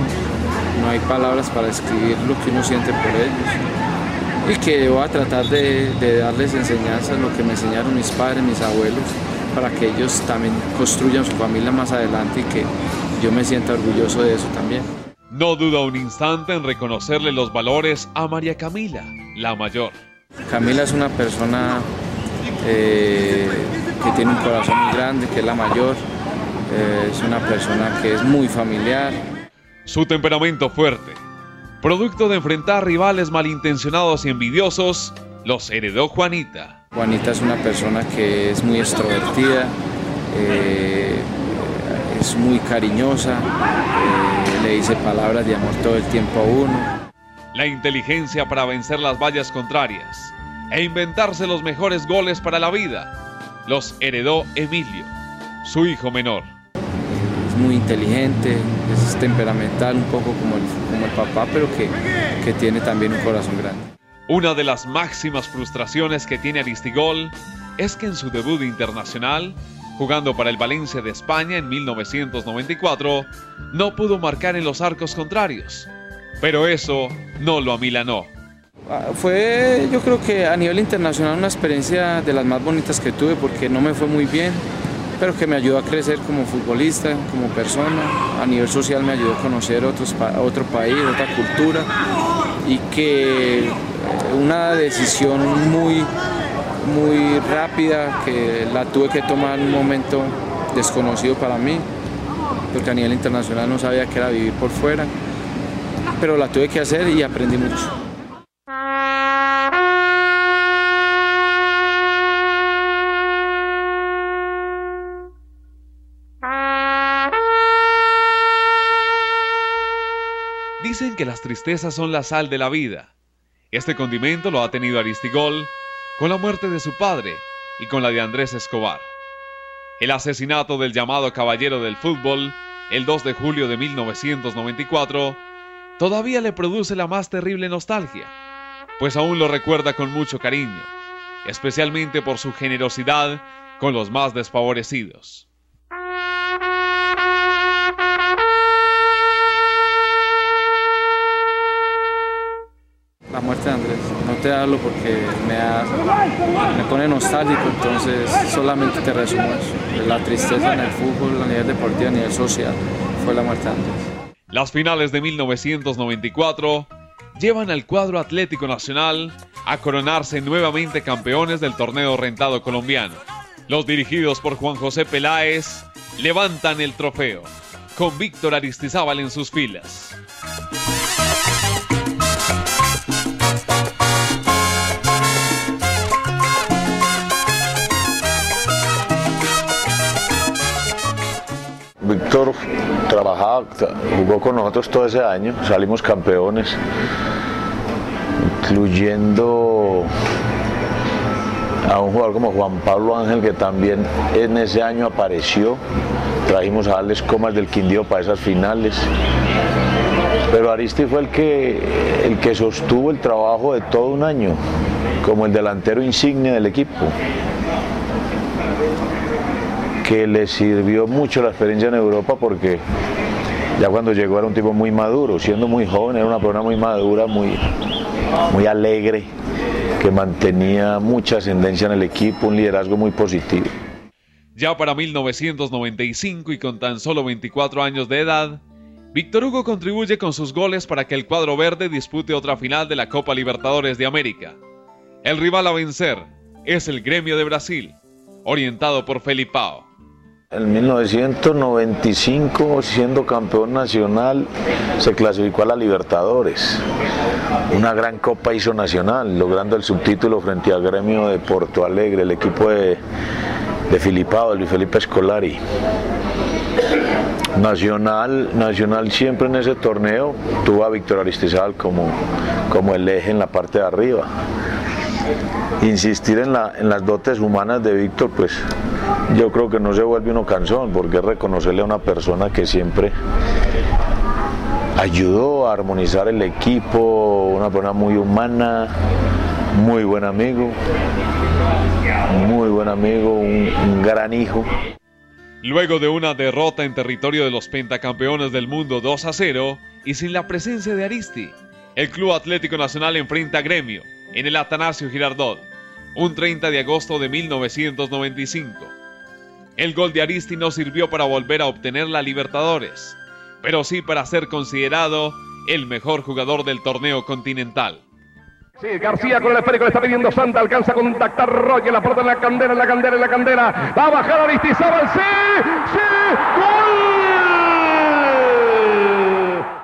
[0.81, 4.57] No hay palabras para describir lo que uno siente por ellos.
[4.57, 8.43] Y que voy a tratar de, de darles enseñanzas, lo que me enseñaron mis padres,
[8.43, 9.05] mis abuelos,
[9.55, 12.65] para que ellos también construyan su familia más adelante y que
[13.23, 15.10] yo me sienta orgulloso de eso también.
[15.31, 19.05] No duda un instante en reconocerle los valores a María Camila,
[19.37, 19.93] la mayor.
[20.51, 21.81] Camila es una persona
[22.67, 23.49] eh,
[24.03, 25.95] que tiene un corazón muy grande, que es la mayor,
[26.73, 29.13] eh, es una persona que es muy familiar.
[29.85, 31.13] Su temperamento fuerte,
[31.81, 35.15] producto de enfrentar rivales malintencionados y envidiosos,
[35.45, 36.89] los heredó Juanita.
[36.93, 39.69] Juanita es una persona que es muy extrovertida,
[40.37, 41.15] eh,
[42.21, 43.39] es muy cariñosa,
[44.63, 47.11] le dice palabras de amor todo el tiempo a uno.
[47.55, 50.33] La inteligencia para vencer las vallas contrarias
[50.71, 53.63] e inventarse los mejores goles para la vida.
[53.67, 55.05] Los heredó Emilio,
[55.65, 56.45] su hijo menor.
[57.49, 58.57] Es muy inteligente,
[58.93, 61.89] es temperamental, un poco como el, como el papá, pero que,
[62.45, 63.83] que tiene también un corazón grande.
[64.29, 67.31] Una de las máximas frustraciones que tiene Aristigol
[67.79, 69.55] es que en su debut internacional,
[70.01, 73.27] jugando para el Valencia de España en 1994,
[73.75, 75.87] no pudo marcar en los arcos contrarios.
[76.41, 77.09] Pero eso
[77.39, 78.25] no lo amilanó.
[78.89, 83.13] Ah, fue yo creo que a nivel internacional una experiencia de las más bonitas que
[83.13, 84.55] tuve porque no me fue muy bien,
[85.21, 88.41] pero que me ayudó a crecer como futbolista, como persona.
[88.43, 91.85] A nivel social me ayudó a conocer otros, otro país, otra cultura
[92.67, 93.73] y que eh,
[94.35, 96.03] una decisión muy,
[96.91, 100.23] muy rápida que la tuve que tomar en un momento
[100.75, 101.79] desconocido para mí,
[102.73, 105.05] porque a nivel internacional no sabía qué era vivir por fuera,
[106.21, 107.91] pero la tuve que hacer y aprendí mucho.
[120.83, 123.15] Dicen que las tristezas son la sal de la vida.
[123.71, 125.67] Este condimento lo ha tenido Aristigol
[126.21, 127.35] con la muerte de su padre
[127.79, 129.01] y con la de Andrés Escobar.
[130.01, 132.53] El asesinato del llamado Caballero del Fútbol,
[132.91, 135.35] el 2 de julio de 1994,
[135.99, 138.29] todavía le produce la más terrible nostalgia,
[138.99, 140.83] pues aún lo recuerda con mucho cariño,
[141.47, 143.43] especialmente por su generosidad
[143.79, 145.50] con los más desfavorecidos.
[153.33, 159.13] La muerte de Andrés, no te hablo porque me, me pone nostálgico, entonces solamente te
[159.13, 160.07] resumo eso.
[160.09, 162.75] La tristeza en el fútbol, a nivel deportivo, a nivel social,
[163.25, 163.95] fue la muerte de Andrés.
[164.49, 166.89] Las finales de 1994
[167.41, 169.33] llevan al cuadro Atlético Nacional
[169.65, 173.15] a coronarse nuevamente campeones del torneo rentado colombiano.
[173.69, 175.85] Los dirigidos por Juan José Peláez
[176.21, 177.43] levantan el trofeo,
[177.97, 180.17] con Víctor Aristizábal en sus filas.
[194.19, 196.77] Jugó con nosotros todo ese año, salimos campeones,
[198.63, 200.05] incluyendo
[201.91, 205.77] a un jugador como Juan Pablo Ángel que también en ese año apareció.
[206.47, 208.97] Trajimos a Alex Comas del Quindío para esas finales.
[210.53, 211.81] Pero Aristi fue el que,
[212.25, 214.51] el que sostuvo el trabajo de todo un año,
[215.25, 217.07] como el delantero insignia del equipo
[220.11, 222.81] que le sirvió mucho la experiencia en Europa porque
[223.81, 226.77] ya cuando llegó era un tipo muy maduro, siendo muy joven, era una persona muy
[226.77, 227.59] madura, muy,
[228.53, 229.25] muy alegre,
[230.03, 233.65] que mantenía mucha ascendencia en el equipo, un liderazgo muy positivo.
[234.55, 238.61] Ya para 1995 y con tan solo 24 años de edad,
[239.15, 242.97] Víctor Hugo contribuye con sus goles para que el cuadro verde dispute otra final de
[242.97, 244.55] la Copa Libertadores de América.
[245.25, 246.19] El rival a vencer
[246.67, 247.95] es el Gremio de Brasil,
[248.45, 249.90] orientado por Felipao.
[250.53, 254.49] En 1995, siendo campeón nacional,
[254.99, 256.77] se clasificó a la Libertadores.
[257.77, 262.33] Una gran copa hizo nacional, logrando el subtítulo frente al gremio de Porto Alegre, el
[262.33, 262.99] equipo de,
[263.93, 265.57] de Filipao, de Luis Felipe Escolari.
[267.63, 270.35] Nacional, Nacional siempre en ese torneo
[270.65, 272.09] tuvo a Víctor Aristizal como,
[272.73, 274.27] como el eje en la parte de arriba.
[275.83, 278.53] Insistir en, la, en las dotes humanas de Víctor, pues
[279.37, 282.67] yo creo que no se vuelve uno cansón, porque es reconocerle a una persona que
[282.67, 283.13] siempre
[284.99, 288.89] ayudó a armonizar el equipo, una persona muy humana,
[289.77, 290.71] muy buen amigo,
[292.47, 294.65] muy buen amigo, un, gran hijo.
[295.63, 300.15] Luego de una derrota en territorio de los pentacampeones del mundo 2 a 0 y
[300.15, 301.51] sin la presencia de Aristi,
[301.97, 304.03] el Club Atlético Nacional enfrenta a Gremio
[304.35, 305.61] en el Atanasio Girardot,
[306.17, 308.89] un 30 de agosto de 1995.
[309.77, 313.17] El gol de Aristi no sirvió para volver a obtener la Libertadores,
[313.63, 315.33] pero sí para ser considerado
[315.69, 318.01] el mejor jugador del torneo continental.
[318.81, 322.23] Sí, García con el esférico le está pidiendo Santa, alcanza a contactar Roger, la porta
[322.23, 323.95] en la candela, en la candela, en la candela.
[323.97, 325.21] Va a bajar Aristizábal, sí,
[325.93, 325.99] sí,
[326.57, 327.40] gol.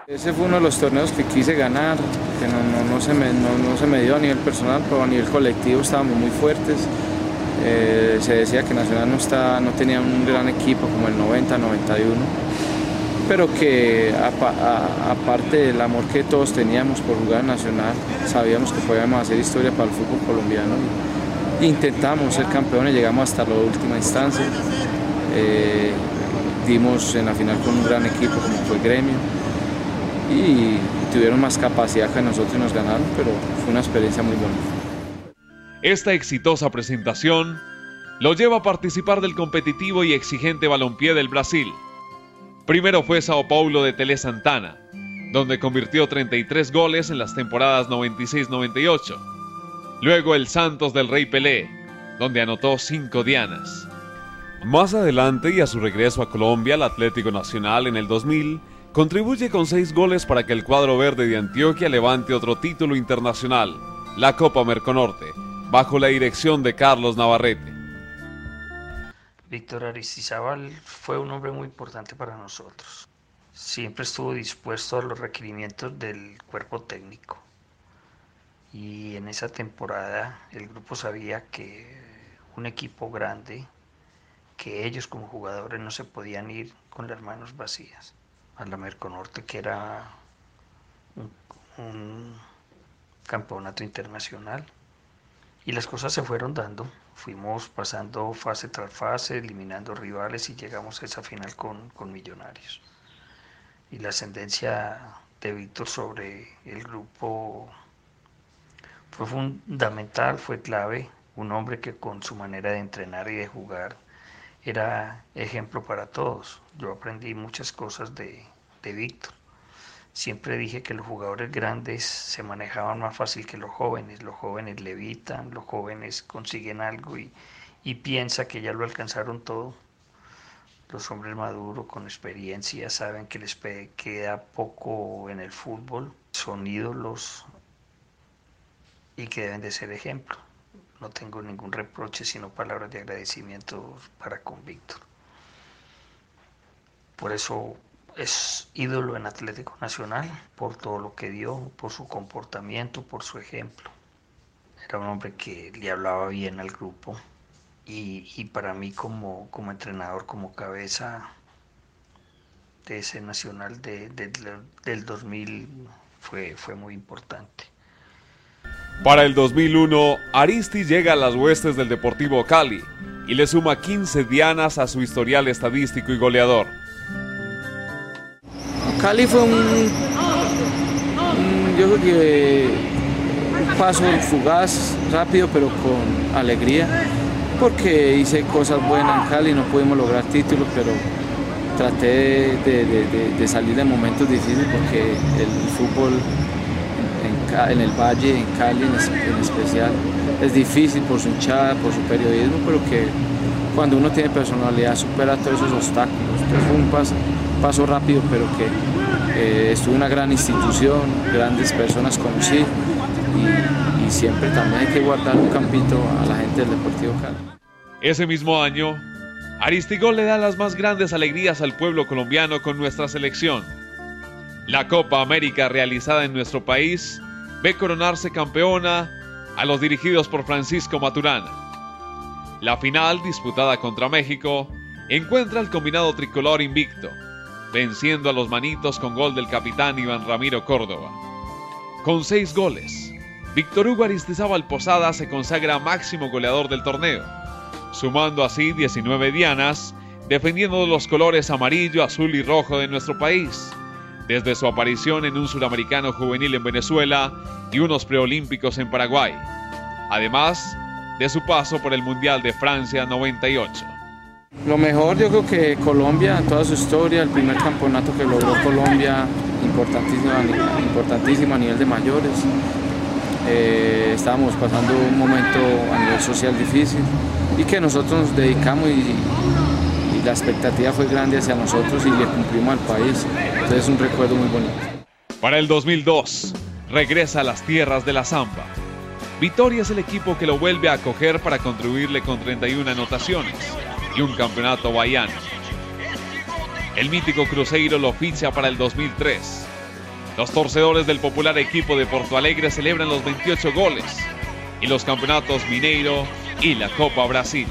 [0.09, 1.97] Ese fue uno de los torneos que quise ganar,
[2.38, 5.07] que no, no, no se, me, no, se me dio a nivel personal, pero a
[5.09, 6.77] nivel colectivo estábamos muy fuertes.
[7.64, 11.59] Eh, se decía que Nacional no, está, no tenía un gran equipo como el 90,
[11.59, 12.14] 91
[13.27, 14.14] pero que
[15.11, 17.95] aparte del amor que todos teníamos por jugar en Nacional,
[18.29, 20.77] sabíamos que podíamos hacer historia para el fútbol colombiano.
[21.61, 24.47] Intentamos ser campeones, llegamos hasta la última instancia.
[25.35, 25.90] Eh,
[26.69, 29.36] dimos en la final con un gran equipo como fue Gremio
[30.31, 30.79] y
[31.12, 33.31] tuvieron más capacidad que nosotros y nos ganaron, pero
[33.62, 34.55] fue una experiencia muy buena.
[35.83, 37.59] Esta exitosa presentación
[38.21, 41.69] lo lleva a participar del competitivo y exigente balompié del Brasil
[42.67, 44.77] Primero fue Sao Paulo de Tele Santana,
[45.33, 49.17] donde convirtió 33 goles en las temporadas 96-98.
[50.03, 51.71] Luego el Santos del Rey Pelé,
[52.19, 53.87] donde anotó 5 dianas.
[54.65, 58.61] Más adelante y a su regreso a Colombia, el Atlético Nacional en el 2000
[58.97, 63.79] contribuye con seis goles para que el cuadro verde de Antioquia levante otro título internacional,
[64.17, 65.27] la Copa Merconorte,
[65.71, 67.75] bajo la dirección de Carlos Navarrete.
[69.51, 73.07] Víctor Aristizábal fue un hombre muy importante para nosotros.
[73.53, 77.39] Siempre estuvo dispuesto a los requerimientos del cuerpo técnico.
[78.73, 82.01] Y en esa temporada el grupo sabía que
[82.57, 83.69] un equipo grande,
[84.57, 88.15] que ellos como jugadores no se podían ir con las manos vacías
[88.57, 90.11] a la Merconorte, que era
[91.77, 92.35] un,
[93.27, 94.64] campeonato internacional.
[95.64, 96.87] Y las cosas se fueron dando.
[97.14, 102.81] Fuimos pasando fase tras fase, eliminando rivales y llegamos a esa final con, con Millonarios.
[103.90, 104.99] Y la ascendencia
[105.40, 107.69] de Víctor sobre el grupo
[109.11, 111.11] fue fundamental, fue clave.
[111.35, 113.97] Un hombre que con su manera de entrenar y de jugar
[114.66, 116.61] era ejemplo para todos.
[116.76, 118.44] Yo aprendí muchas cosas de,
[118.83, 119.33] de Víctor.
[120.12, 124.24] Siempre dije que los jugadores grandes se manejaban más fácil que los jóvenes.
[124.24, 127.33] Los jóvenes levitan, los jóvenes consiguen algo y,
[127.85, 129.72] y piensa que ya lo alcanzaron todo.
[130.88, 133.55] Los hombres maduros con experiencia saben que les
[133.96, 137.46] queda poco en el fútbol, son ídolos
[139.16, 140.46] y que deben de ser ejemplo
[141.01, 145.01] no tengo ningún reproche, sino palabras de agradecimiento para con Víctor.
[147.17, 147.77] Por eso
[148.17, 153.39] es ídolo en Atlético Nacional, por todo lo que dio, por su comportamiento, por su
[153.39, 153.91] ejemplo.
[154.89, 157.19] Era un hombre que le hablaba bien al grupo
[157.85, 161.31] y, para mí como, como entrenador, como cabeza
[162.87, 165.89] de ese Nacional del 2000
[166.21, 167.65] fue, fue muy importante.
[169.03, 172.83] Para el 2001, Aristi llega a las huestes del Deportivo Cali
[173.27, 176.67] y le suma 15 dianas a su historial estadístico y goleador.
[179.01, 179.89] Cali fue un,
[181.79, 182.69] yo creo que
[183.61, 186.89] un paso fugaz, rápido, pero con alegría,
[187.61, 190.91] porque hice cosas buenas en Cali, no pudimos lograr títulos, pero
[191.77, 196.13] traté de salir de momentos difíciles porque el fútbol
[197.71, 199.91] en, el Valle, en Cali en, especial.
[200.43, 203.07] Es difícil por su hinchada, por su periodismo, pero que
[203.75, 206.41] cuando uno tiene personalidad supera todos esos obstáculos.
[206.43, 207.15] Entonces fue un paso,
[207.63, 208.67] paso rápido, pero que
[209.39, 211.01] eh, estuvo una gran institución,
[211.33, 212.65] grandes personas conocí
[213.37, 217.37] y, y siempre también hay que guardar un campito a la gente del Deportivo Cali.
[218.01, 218.97] Ese mismo año,
[219.61, 223.65] Aristigol le da las más grandes alegrías al pueblo colombiano con nuestra selección.
[224.67, 227.23] La Copa América realizada en nuestro país
[227.66, 229.11] ve coronarse campeona
[229.57, 231.50] a los dirigidos por Francisco Maturana.
[232.61, 234.68] La final, disputada contra México,
[235.09, 237.11] encuentra al combinado tricolor invicto,
[237.72, 241.11] venciendo a los manitos con gol del capitán Iván Ramiro Córdoba.
[242.05, 243.12] Con seis goles,
[243.57, 247.24] Víctor Hugo Aristizábal Posada se consagra máximo goleador del torneo,
[247.90, 249.92] sumando así 19 dianas,
[250.29, 253.72] defendiendo los colores amarillo, azul y rojo de nuestro país
[254.29, 257.33] desde su aparición en un suramericano juvenil en Venezuela
[257.73, 259.35] y unos preolímpicos en Paraguay,
[260.11, 260.77] además
[261.19, 263.85] de su paso por el Mundial de Francia 98.
[264.67, 268.55] Lo mejor yo creo que Colombia, en toda su historia, el primer campeonato que logró
[268.65, 269.27] Colombia,
[269.62, 270.31] importantísimo,
[270.81, 272.33] importantísimo a nivel de mayores.
[273.49, 275.59] Eh, estábamos pasando un momento
[275.93, 277.01] a nivel social difícil
[277.57, 279.15] y que nosotros nos dedicamos y
[280.27, 283.25] la expectativa fue grande hacia nosotros y le cumplimos al país.
[283.55, 284.73] Entonces es un recuerdo muy bonito.
[285.41, 286.53] Para el 2002,
[286.91, 288.67] regresa a las tierras de la Zampa.
[289.41, 293.55] Vitoria es el equipo que lo vuelve a acoger para contribuirle con 31 anotaciones
[294.17, 295.33] y un campeonato baiano.
[296.97, 299.65] El mítico Cruzeiro lo ficha para el 2003.
[300.37, 304.05] Los torcedores del popular equipo de Porto Alegre celebran los 28 goles
[304.81, 306.27] y los campeonatos Mineiro
[306.61, 307.69] y la Copa Brasil.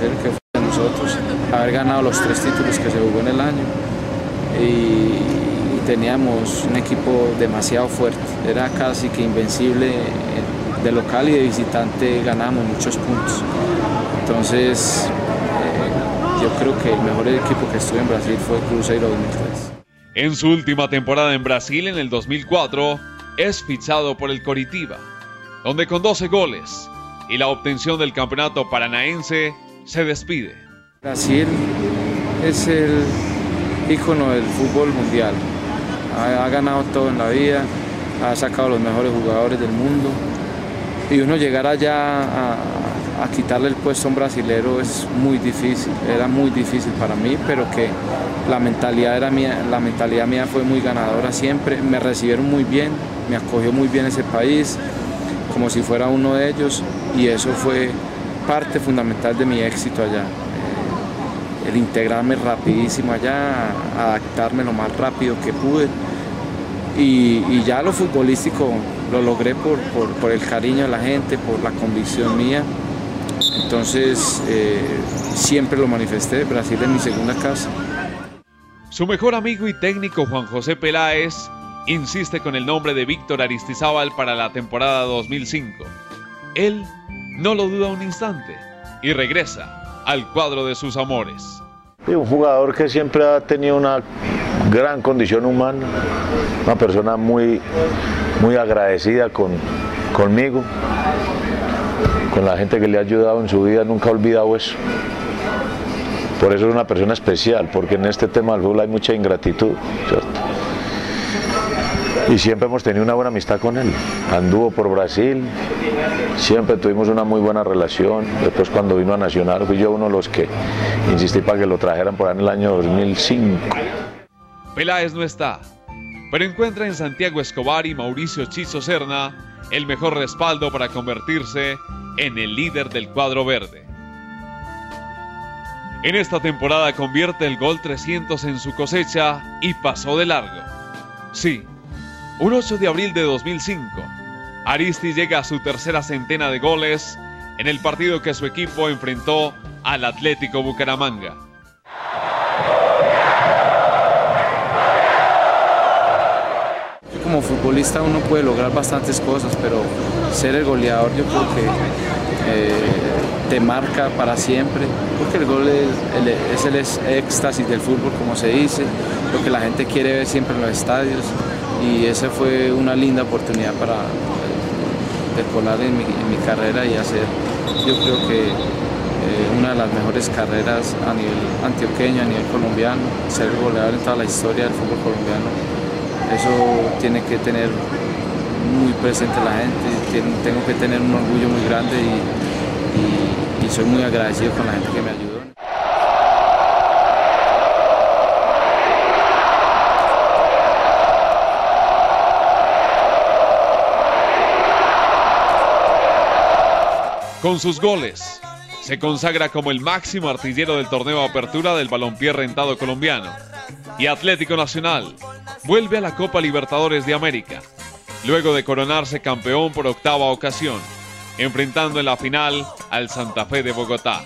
[0.00, 1.14] Que fue de nosotros,
[1.52, 3.64] haber ganado los tres títulos que se jugó en el año.
[4.58, 5.40] Y,
[5.86, 9.92] teníamos un equipo demasiado fuerte, era casi que invencible
[10.84, 13.42] de local y de visitante ganamos muchos puntos.
[14.20, 19.72] Entonces, eh, yo creo que el mejor equipo que estuve en Brasil fue Cruzeiro 2003.
[20.14, 23.00] En su última temporada en Brasil, en el 2004,
[23.36, 24.98] es fichado por el Coritiba,
[25.64, 26.88] donde con 12 goles
[27.28, 29.54] y la obtención del campeonato paranaense
[29.84, 30.54] se despide.
[31.02, 31.46] Brasil
[32.44, 33.02] es el
[33.88, 35.34] ícono del fútbol mundial.
[36.16, 37.62] Ha, ganado todo en la vida,
[38.24, 40.10] ha sacado los mejores jugadores del mundo
[41.10, 42.56] y uno llegar allá a,
[43.34, 47.70] quitarle el puesto a un brasilero es muy difícil, era muy difícil para mí, pero
[47.70, 47.88] que
[48.48, 52.90] la mentalidad, era mía, la mentalidad mía fue muy ganadora siempre, me recibieron muy bien,
[53.28, 54.78] me acogió muy bien ese país,
[55.52, 56.82] como si fuera uno de ellos,
[57.16, 57.90] y eso fue
[58.50, 60.24] parte fundamental de mi éxito allá.
[60.24, 65.86] Eh, el integrarme rapidísimo allá, adaptarme lo más rápido que pude
[66.98, 68.72] y, ya lo futbolístico
[69.12, 69.78] lo logré por,
[70.20, 72.64] por, el cariño de la gente, por la convicción mía.
[73.62, 74.80] Entonces eh,
[75.36, 77.70] siempre lo manifesté, Brasil es mi segunda casa.
[78.88, 81.36] Su mejor amigo y técnico Juan José Peláez
[81.86, 85.84] insiste con el nombre de Víctor Aristizábal para la temporada 2005.
[86.56, 86.84] Él
[87.30, 88.56] no lo duda un instante
[89.02, 91.60] y regresa al cuadro de sus amores.
[92.06, 94.02] Un jugador que siempre ha tenido una
[94.70, 95.86] gran condición humana,
[96.64, 97.60] una persona muy,
[98.40, 99.52] muy agradecida con,
[100.12, 100.62] conmigo,
[102.34, 104.74] con la gente que le ha ayudado en su vida, nunca ha olvidado eso.
[106.40, 109.72] Por eso es una persona especial, porque en este tema del fútbol hay mucha ingratitud,
[112.28, 113.92] Y siempre hemos tenido una buena amistad con él.
[114.32, 115.42] Anduvo por Brasil,
[116.36, 118.26] siempre tuvimos una muy buena relación.
[118.42, 120.48] Después cuando vino a Nacional fui yo uno de los que
[121.10, 123.58] insistí para que lo trajeran por ahí en el año 2005.
[124.74, 125.60] Peláez no está,
[126.30, 129.34] pero encuentra en Santiago Escobar y Mauricio Chizo Serna
[129.70, 131.76] el mejor respaldo para convertirse
[132.16, 133.84] en el líder del cuadro verde.
[136.02, 140.62] En esta temporada convierte el gol 300 en su cosecha y pasó de largo.
[141.32, 141.62] Sí,
[142.38, 143.82] un 8 de abril de 2005,
[144.66, 147.18] Aristi llega a su tercera centena de goles
[147.58, 151.34] en el partido que su equipo enfrentó al Atlético Bucaramanga.
[157.30, 159.82] como futbolista uno puede lograr bastantes cosas, pero
[160.34, 161.60] ser el goleador yo creo que
[162.48, 162.72] eh,
[163.48, 164.82] te marca para siempre,
[165.16, 166.74] porque el gol es el,
[167.14, 168.82] éxtasis del fútbol, como se dice,
[169.32, 171.22] lo que la gente quiere ver siempre en los estadios,
[171.84, 173.94] y esa fue una linda oportunidad para
[175.36, 176.04] decolar en mi,
[176.46, 177.24] carrera y hacer,
[177.86, 183.02] yo creo que eh, una de las mejores carreras a nivel antioqueño, a nivel colombiano,
[183.28, 185.70] ser goleador en toda la historia del fútbol colombiano
[186.34, 186.48] eso
[187.00, 193.68] tiene que tener muy presente la gente, tengo que tener un orgullo muy grande y,
[193.68, 195.29] soy muy agradecido con la gente que me ayudó.
[207.42, 208.38] Con sus goles,
[208.82, 213.32] se consagra como el máximo artillero del torneo Apertura del balompié rentado colombiano.
[213.98, 215.14] Y Atlético Nacional
[215.64, 217.62] vuelve a la Copa Libertadores de América,
[218.24, 220.78] luego de coronarse campeón por octava ocasión,
[221.38, 224.22] enfrentando en la final al Santa Fe de Bogotá.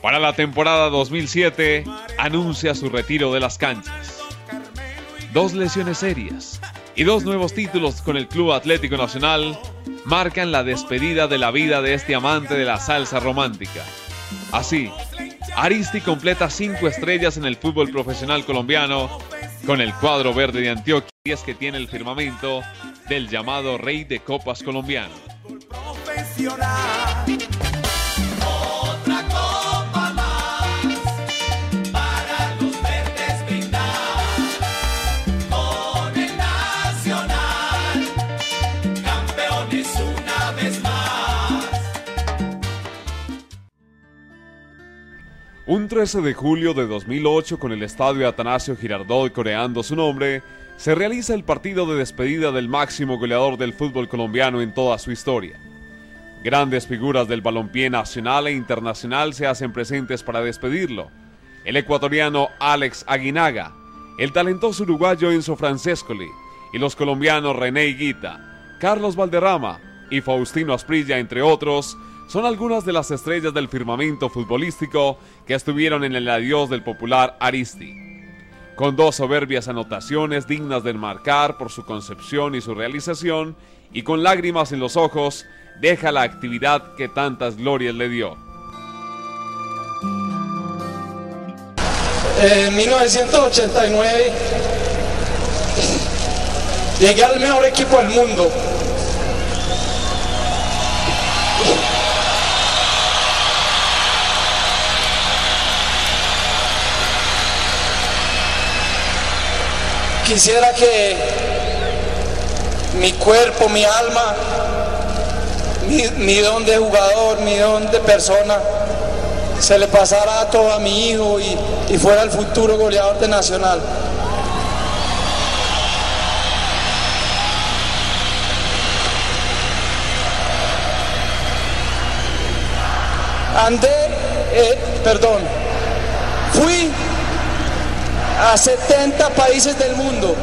[0.00, 1.84] Para la temporada 2007,
[2.16, 4.22] anuncia su retiro de las canchas.
[5.34, 6.62] Dos lesiones serias
[6.94, 9.58] y dos nuevos títulos con el Club Atlético Nacional
[10.06, 13.84] marcan la despedida de la vida de este amante de la salsa romántica.
[14.50, 14.90] Así,
[15.56, 19.10] Aristi completa cinco estrellas en el fútbol profesional colombiano
[19.66, 22.62] con el cuadro verde de Antioquia y es que tiene el firmamento
[23.10, 25.12] del llamado Rey de Copas colombiano.
[26.46, 26.76] Otra
[29.28, 30.66] copa más
[31.90, 32.58] para.
[35.48, 38.04] Con el Nacional,
[39.02, 41.64] campeones una vez más.
[45.66, 50.42] Un 13 de julio de 2008 con el estadio Atanasio Girardot coreando su nombre
[50.76, 55.10] se realiza el partido de despedida del máximo goleador del fútbol colombiano en toda su
[55.10, 55.58] historia.
[56.44, 61.08] Grandes figuras del balompié nacional e internacional se hacen presentes para despedirlo.
[61.64, 63.72] El ecuatoriano Alex Aguinaga,
[64.18, 66.28] el talentoso uruguayo Enzo Francescoli
[66.74, 69.80] y los colombianos René Higuita, Carlos Valderrama
[70.10, 71.96] y Faustino Asprilla, entre otros,
[72.28, 77.38] son algunas de las estrellas del firmamento futbolístico que estuvieron en el adiós del popular
[77.40, 77.96] Aristi.
[78.76, 83.56] Con dos soberbias anotaciones dignas de enmarcar por su concepción y su realización,
[83.94, 85.46] y con lágrimas en los ojos,
[85.80, 88.36] deja la actividad que tantas glorias le dio.
[92.40, 94.32] En 1989
[97.00, 98.50] llegué al mejor equipo del mundo.
[110.26, 111.16] Quisiera que
[112.98, 114.34] mi cuerpo, mi alma,
[115.86, 118.58] mi, don de jugador, mi don de persona,
[119.60, 121.56] se le pasara a todo a mi hijo y,
[121.88, 123.80] y fuera el futuro goleador de Nacional.
[133.56, 133.88] Andé,
[134.52, 135.38] eh, perdón,
[136.52, 136.90] fui
[138.52, 140.34] a 70 países del mundo.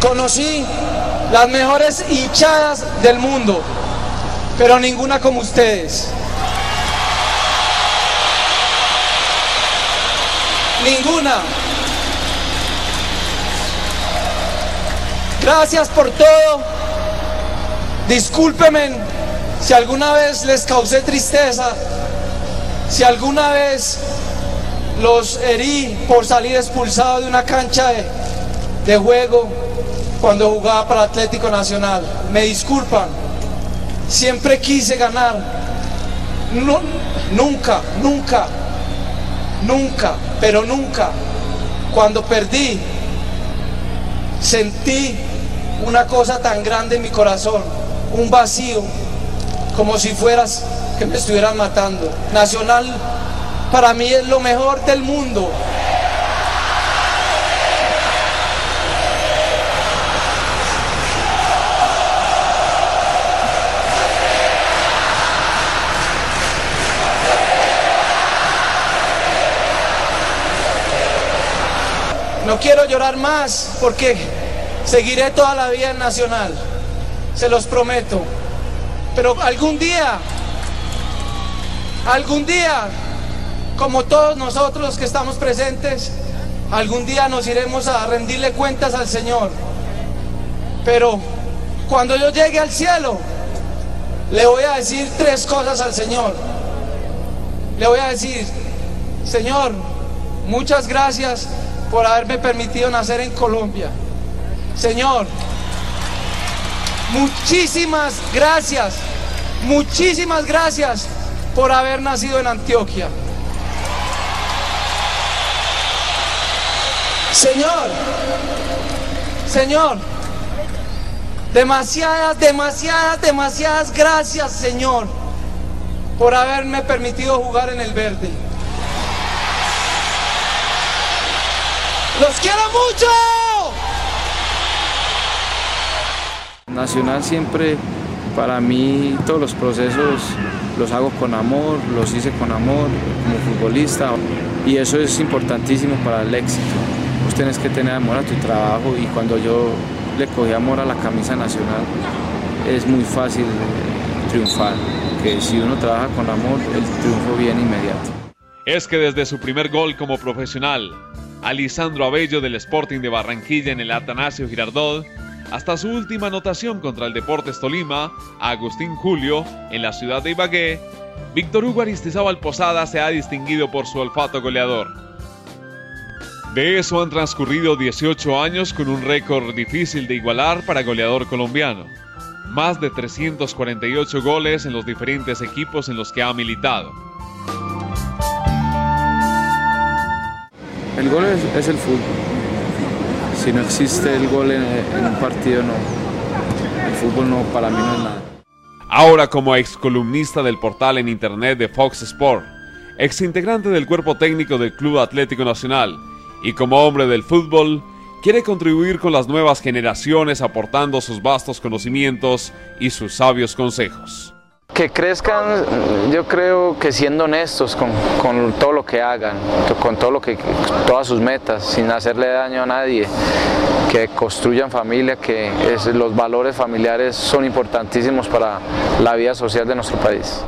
[0.00, 0.64] Conocí
[1.34, 3.60] las mejores hinchadas del mundo,
[4.56, 6.06] pero ninguna como ustedes.
[10.84, 11.38] Ninguna.
[15.42, 16.62] Gracias por todo.
[18.06, 18.92] Discúlpenme
[19.60, 21.72] si alguna vez les causé tristeza,
[22.88, 23.98] si alguna vez
[25.02, 27.90] los herí por salir expulsado de una cancha
[28.86, 29.48] de, juego
[30.24, 32.02] cuando jugaba para Atlético Nacional.
[32.32, 33.08] Me disculpan,
[34.08, 35.36] siempre quise ganar.
[37.30, 38.46] nunca, nunca,
[39.64, 41.10] nunca, pero nunca,
[41.92, 42.80] cuando perdí,
[44.40, 45.14] sentí
[45.86, 47.62] una cosa tan grande en mi corazón,
[48.14, 48.82] un vacío,
[49.76, 50.64] como si fueras
[50.98, 52.10] que me estuvieran matando.
[52.32, 52.86] Nacional
[53.70, 55.50] para mí es lo mejor del mundo.
[72.46, 74.16] No quiero llorar más porque
[74.84, 76.52] seguiré toda la vida en Nacional,
[77.34, 78.20] se los prometo.
[79.16, 80.18] Pero algún día,
[82.06, 82.88] algún día
[83.78, 86.12] como todos nosotros que estamos presentes,
[86.70, 89.50] algún día nos iremos a rendirle cuentas al Señor.
[90.84, 91.18] Pero
[91.88, 93.18] cuando yo llegue al cielo,
[94.30, 96.34] le voy a decir tres cosas al Señor.
[97.78, 98.46] Le voy a decir,
[99.24, 99.72] Señor,
[100.46, 101.48] muchas gracias
[101.94, 103.88] por haberme permitido nacer en Colombia.
[104.76, 105.28] Señor,
[107.12, 108.96] muchísimas gracias,
[109.62, 111.06] muchísimas gracias
[111.54, 113.06] por haber nacido en Antioquia.
[117.30, 117.88] Señor,
[119.48, 119.98] Señor,
[121.52, 125.06] demasiadas, demasiadas, demasiadas gracias, Señor,
[126.18, 128.43] por haberme permitido jugar en el verde.
[132.20, 133.06] ¡Los quiero mucho!
[136.66, 137.76] Nacional siempre,
[138.34, 140.22] para mí, todos los procesos
[140.78, 142.88] los hago con amor, los hice con amor
[143.24, 144.10] como futbolista
[144.66, 146.74] y eso es importantísimo para el éxito
[147.34, 149.70] tienes que tener amor a tu trabajo y cuando yo
[150.18, 151.82] le cogí amor a la camisa nacional
[152.68, 153.44] es muy fácil
[154.30, 154.74] triunfar,
[155.22, 158.10] que si uno trabaja con amor el triunfo viene inmediato.
[158.66, 160.92] Es que desde su primer gol como profesional,
[161.44, 165.04] Alisandro Abello del Sporting de Barranquilla en el Atanasio Girardot,
[165.52, 170.80] hasta su última anotación contra el Deportes Tolima, Agustín Julio, en la ciudad de Ibagué,
[171.34, 174.88] Víctor Hugo Aristizábal Posada se ha distinguido por su olfato goleador.
[176.54, 181.86] De eso han transcurrido 18 años con un récord difícil de igualar para goleador colombiano.
[182.46, 187.13] Más de 348 goles en los diferentes equipos en los que ha militado.
[190.98, 191.98] El gol es, el fútbol.
[193.36, 195.72] Si no existe el gol en, un partido, no.
[196.86, 198.22] El fútbol no, para mí no es nada.
[198.88, 202.44] Ahora como ex columnista del portal en internet de Fox Sport,
[202.96, 205.96] ex integrante del cuerpo técnico del Club Atlético Nacional
[206.44, 207.82] y como hombre del fútbol,
[208.22, 214.33] quiere contribuir con las nuevas generaciones aportando sus vastos conocimientos y sus sabios consejos.
[214.74, 215.64] Que crezcan,
[216.10, 219.36] yo creo que siendo honestos con, con, todo lo que hagan,
[219.80, 220.36] con todo lo que,
[220.84, 223.06] todas sus metas, sin hacerle daño a nadie,
[223.92, 225.52] que construyan familia, que
[225.92, 228.58] los valores familiares son importantísimos para
[229.00, 230.44] la vida social de nuestro país.